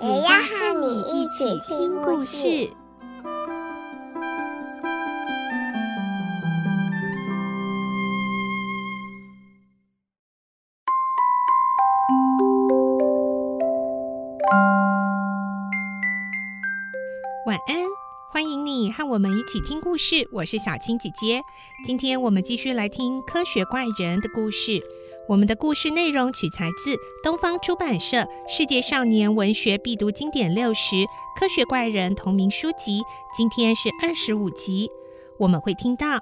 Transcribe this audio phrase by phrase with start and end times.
[0.00, 2.70] 也要和你一起听故事。
[17.44, 17.76] 晚安，
[18.30, 20.28] 欢迎你和我们一起听故事。
[20.30, 21.42] 我是小青姐姐，
[21.84, 24.80] 今天我们继续来听科学怪人的故事。
[25.28, 28.16] 我们的故事内容取材自东方出版社
[28.48, 31.04] 《世界少年文学必读经典六十
[31.38, 33.02] 科学怪人》同名书籍。
[33.36, 34.88] 今天是二十五集，
[35.38, 36.18] 我们会听到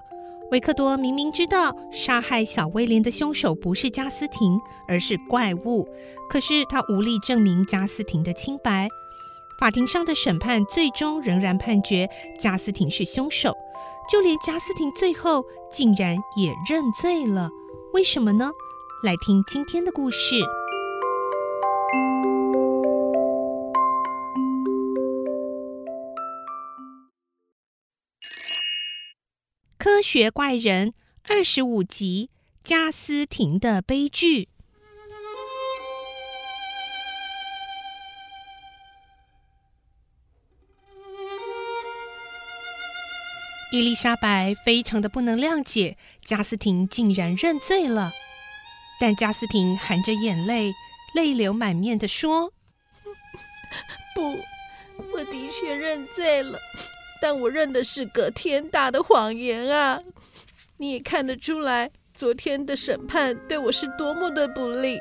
[0.51, 5.89] 维克多明明知道杀害小威廉的凶手不是加斯廷，而是怪物，
[6.29, 8.89] 可是他无力证明加斯廷的清白。
[9.61, 13.55] 法庭上的审判最终仍然判决加斯廷是凶手，
[14.11, 17.49] 就连加斯廷最后竟然也认罪了。
[17.95, 18.51] 为什么呢？
[19.07, 20.35] 来听今天的故事。
[29.79, 30.93] 科学怪人
[31.29, 32.31] 二十五集：
[32.65, 34.49] 加斯廷的悲剧。
[43.71, 48.11] 伊丽莎白非常的不能谅解，加斯廷竟然认罪了。
[48.99, 50.73] 但加斯廷含着眼泪，
[51.15, 52.53] 泪流满面的说
[54.15, 54.39] ：“不，
[55.13, 56.59] 我的确认罪了，
[57.21, 60.01] 但我认的是个天大的谎言啊！
[60.79, 64.99] 你也看得出来，昨天的审判对我是多么的不利。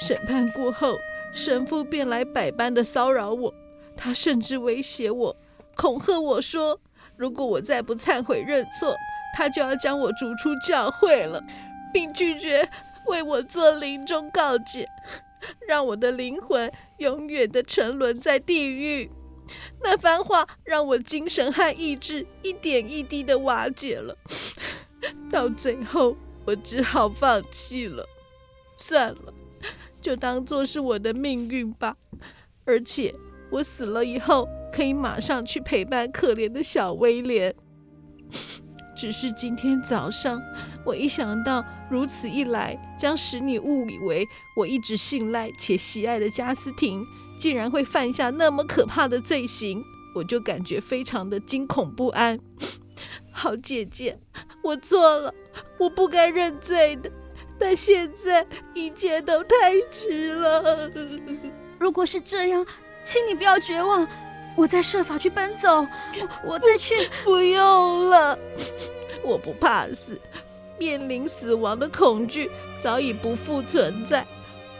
[0.00, 0.96] 审判过后，
[1.32, 3.54] 神父便来百般的骚扰我，
[3.96, 5.36] 他甚至威胁我，
[5.74, 6.80] 恐吓我说。”
[7.16, 8.96] 如果我再不忏悔认错，
[9.36, 11.42] 他就要将我逐出教会了，
[11.92, 12.68] 并拒绝
[13.08, 14.86] 为我做临终告解，
[15.66, 19.10] 让我的灵魂永远的沉沦在地狱。
[19.82, 24.16] 那番话让我精神和意志一点一滴的瓦解了，
[25.30, 28.06] 到最后我只好放弃了。
[28.76, 29.32] 算了，
[30.00, 31.96] 就当做是我的命运吧。
[32.64, 33.14] 而且
[33.50, 34.48] 我死了以后。
[34.70, 37.52] 可以马上去陪伴可怜的小威廉。
[38.98, 40.42] 只是今天早上，
[40.84, 44.26] 我一想到如此一来，将使你误以为
[44.56, 47.06] 我一直信赖且喜爱的加斯廷，
[47.38, 49.80] 竟然会犯下那么可怕的罪行，
[50.16, 52.40] 我就感觉非常的惊恐不安。
[53.30, 54.18] 好姐姐，
[54.64, 55.32] 我错了，
[55.78, 57.08] 我不该认罪的，
[57.56, 58.44] 但现在
[58.74, 60.90] 一切都太迟了。
[61.78, 62.66] 如果是这样，
[63.04, 64.04] 请你不要绝望。
[64.58, 65.86] 我再设法去奔走，
[66.44, 67.08] 我我再去。
[67.22, 68.36] 不，不用了，
[69.22, 70.20] 我不怕死，
[70.76, 74.26] 面临死亡的恐惧早已不复存在。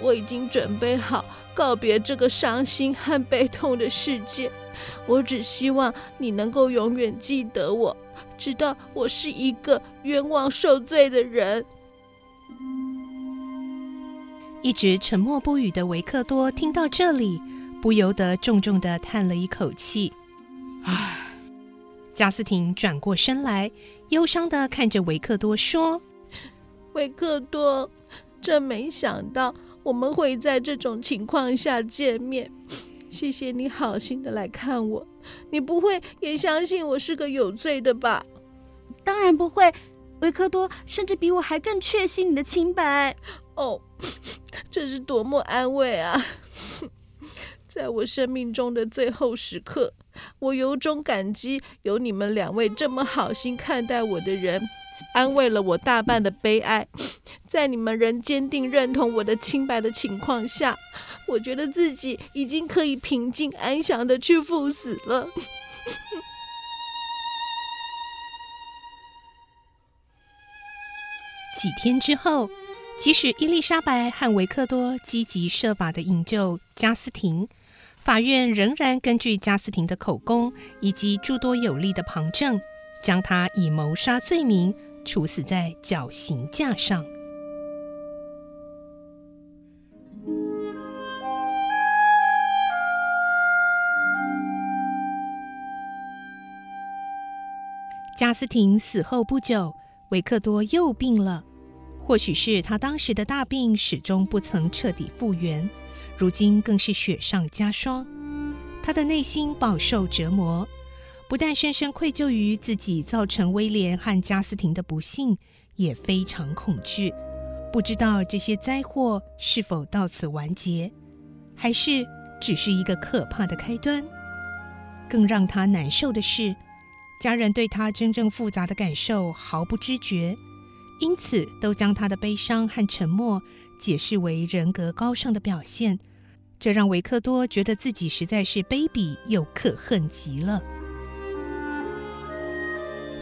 [0.01, 1.25] 我已经准备好
[1.55, 4.51] 告别这个伤心和悲痛的世界。
[5.07, 7.97] 我只希望你能够永远记得我，
[8.37, 11.65] 知道我是一个冤枉受罪的人。
[14.61, 17.41] 一直沉默不语的维克多听到这里。
[17.81, 20.13] 不由得重重的叹了一口气，
[20.85, 21.15] 唉。
[22.15, 23.71] 贾斯汀转过身来，
[24.09, 26.03] 忧伤的看着维克多说
[26.95, 27.89] ：“维克多，
[28.43, 32.51] 真没想到我们会在这种情况下见面。
[33.09, 35.07] 谢谢你好心的来看我，
[35.51, 38.27] 你不会也相信我是个有罪的吧
[39.05, 39.73] ？”“当然不会，
[40.19, 43.15] 维克多甚至比我还更确信你的清白。
[43.55, 43.81] ”“哦，
[44.69, 46.21] 这是多么安慰啊！”
[47.69, 49.93] 在我生命中的最后时刻，
[50.39, 54.61] 我由衷感激有你们两位这么好心看待我的人，
[55.13, 56.89] 安慰了我大半的悲哀。
[57.47, 60.77] 在你们仍坚定认同我的清白的情况下，
[61.27, 65.29] 我觉得自己已经可以平静安详的去赴死了。
[71.57, 72.49] 几天之后，
[72.99, 77.49] 即使伊丽莎白和维克多积极设法的营救加斯廷
[77.97, 82.61] 法院仍然根据加斯廷的口供以及诸多有力的旁证
[83.01, 84.75] 将他以谋杀罪名
[85.05, 87.05] 处死在绞刑架上。
[98.17, 99.73] 加斯廷死后不久
[100.09, 101.45] 维克多又病了。
[102.09, 105.69] 或许是他当时的大病始终不曾彻底复原，
[106.17, 108.07] 如今更是雪上加霜。
[108.83, 110.67] 他的内心饱受折磨，
[111.29, 115.37] 不但深深愧疚于自己造成威廉和加斯廷的不幸，
[115.77, 117.13] 也非常恐惧，
[117.71, 120.91] 不知道这些灾祸是否到此完结，
[121.55, 122.07] 还是
[122.41, 124.03] 只是一个可怕的开端。
[125.11, 126.57] 更让他难受的是，
[127.21, 130.35] 家人对他真正复杂的感受毫不知觉。
[131.01, 133.41] 因此，都将他的悲伤和沉默
[133.79, 135.99] 解释为人格高尚的表现，
[136.59, 140.61] 这让维克多觉得自己实在是卑鄙又可恨极了。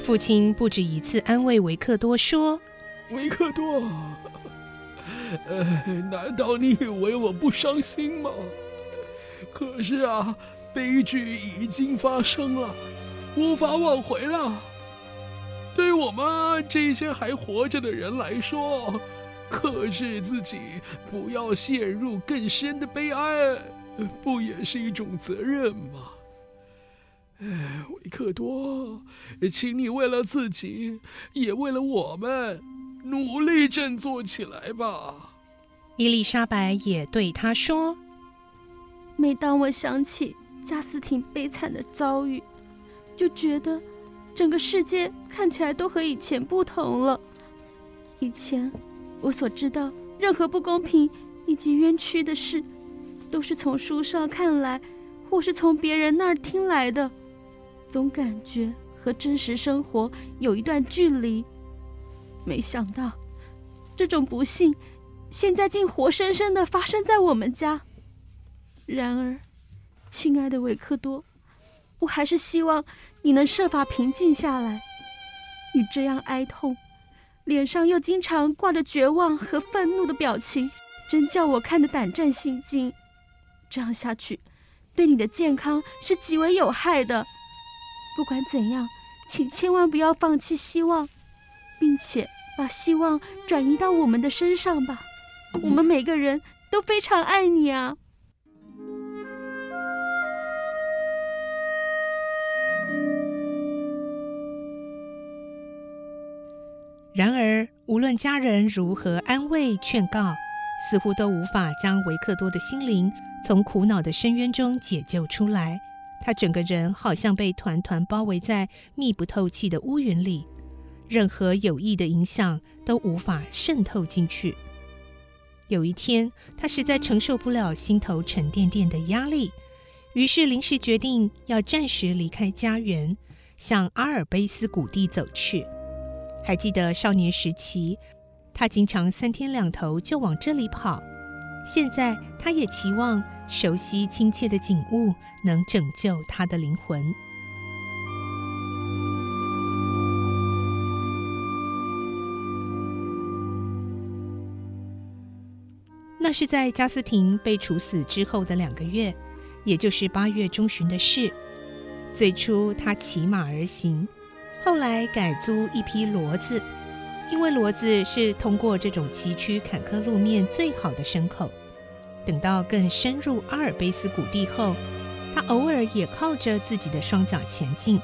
[0.02, 2.58] 父亲不止一次安慰维克多说
[3.10, 3.82] ：“维克多，
[5.46, 5.64] 呃，
[6.10, 8.30] 难道你以为我不伤心吗？
[9.52, 10.34] 可是啊，
[10.72, 12.74] 悲剧已经发生了，
[13.36, 14.62] 无法挽回了。”
[15.76, 18.98] 对我们这些还活着的人来说，
[19.50, 20.58] 克制自己，
[21.10, 23.58] 不要陷入更深的悲哀，
[24.22, 26.12] 不也是一种责任吗？
[27.40, 29.02] 哎，维克多，
[29.52, 30.98] 请你为了自己，
[31.34, 32.58] 也为了我们，
[33.04, 35.34] 努力振作起来吧。
[35.98, 37.94] 伊丽莎白也对他说
[39.16, 40.34] ：“每当我想起
[40.64, 42.42] 加斯廷悲惨的遭遇，
[43.14, 43.78] 就觉得……”
[44.36, 47.18] 整个世界看起来都和以前不同了。
[48.18, 48.70] 以前，
[49.22, 51.08] 我所知道任何不公平
[51.46, 52.62] 以及冤屈的事，
[53.30, 54.78] 都是从书上看来，
[55.30, 57.10] 或是从别人那儿听来的，
[57.88, 58.70] 总感觉
[59.02, 61.42] 和真实生活有一段距离。
[62.44, 63.10] 没想到，
[63.96, 64.74] 这种不幸
[65.30, 67.80] 现在竟活生生的发生在我们家。
[68.84, 69.40] 然而，
[70.10, 71.24] 亲爱的维克多。
[72.00, 72.84] 我还是希望
[73.22, 74.82] 你能设法平静下来。
[75.74, 76.76] 你这样哀痛，
[77.44, 80.70] 脸上又经常挂着绝望和愤怒的表情，
[81.10, 82.92] 真叫我看得胆战心惊。
[83.68, 84.40] 这样下去，
[84.94, 87.26] 对你的健康是极为有害的。
[88.16, 88.88] 不管怎样，
[89.28, 91.08] 请千万不要放弃希望，
[91.78, 95.00] 并且把希望转移到我们的身上吧。
[95.62, 96.40] 我们每个人
[96.70, 97.96] 都非常爱你啊。
[107.96, 110.36] 无论家人如何安慰劝告，
[110.90, 113.10] 似乎都无法将维克多的心灵
[113.42, 115.80] 从苦恼的深渊中解救出来。
[116.20, 120.44] 他整个人好像被团团包围在密不透气的乌云里，
[121.08, 124.54] 任何有益的影响都无法渗透进去。
[125.68, 129.50] 有一天，他实在承受不了心头沉甸甸的压力，
[130.12, 133.16] 于是临时决定要暂时离开家园，
[133.56, 135.64] 向阿尔卑斯谷地走去。
[136.46, 137.98] 还记得少年时期，
[138.54, 141.02] 他经常三天两头就往这里跑。
[141.66, 145.12] 现在，他也期望熟悉亲切的景物
[145.44, 147.02] 能拯救他的灵魂。
[156.20, 159.12] 那是在加斯廷被处死之后的两个月，
[159.64, 161.28] 也就是八月中旬的事。
[162.14, 164.06] 最初，他骑马而行。
[164.66, 166.60] 后来改租一匹骡子，
[167.30, 171.48] 因为骡子是通过这种崎岖坎坷路面最好的牲口。
[172.26, 174.74] 等到更深入阿尔卑斯谷地后，
[175.32, 178.00] 他偶尔也靠着自己的双脚前进。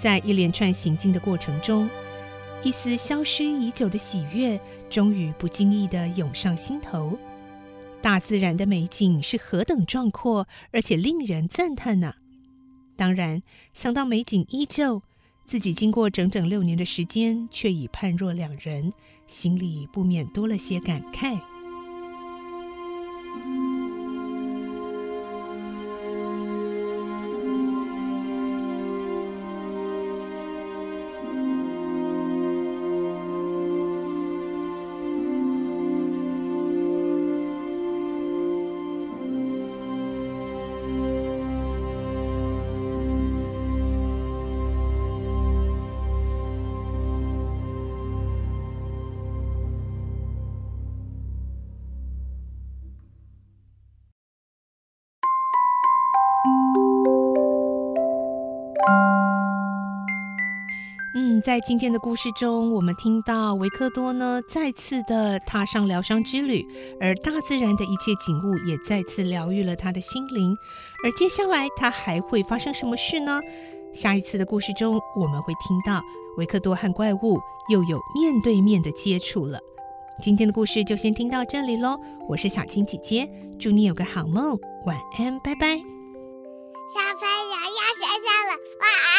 [0.00, 1.90] 在一连串行进的过程中，
[2.62, 7.18] 一丝消失已久的喜悦终于不经意地涌上心头。
[8.00, 12.14] 大自然的美景是何等壮阔，而且令人赞叹呢！
[12.96, 13.42] 当然，
[13.74, 15.02] 想到美景依旧。
[15.46, 18.92] 自己经过整整六年的时间，却已判若两人，
[19.26, 21.38] 心里不免多了些感慨。
[61.44, 66.66] 在今天的故事中，我们听到维克多呢再次的踏上疗伤之旅，
[66.98, 70.56] 而大自然的一切景物也再次疗愈了他的心灵。
[71.04, 73.38] 而接下来他还会发生什么事呢？
[73.92, 76.00] 下一次的故事中，我们会听到
[76.38, 79.60] 维克多和怪物又有面对面的接触了。
[80.22, 83.28] 今天的故事就先听到这里喽，我是小青姐姐，
[83.60, 85.76] 祝你有个好梦，晚安，拜拜。
[85.76, 89.13] 小朋友要睡觉了，晚安。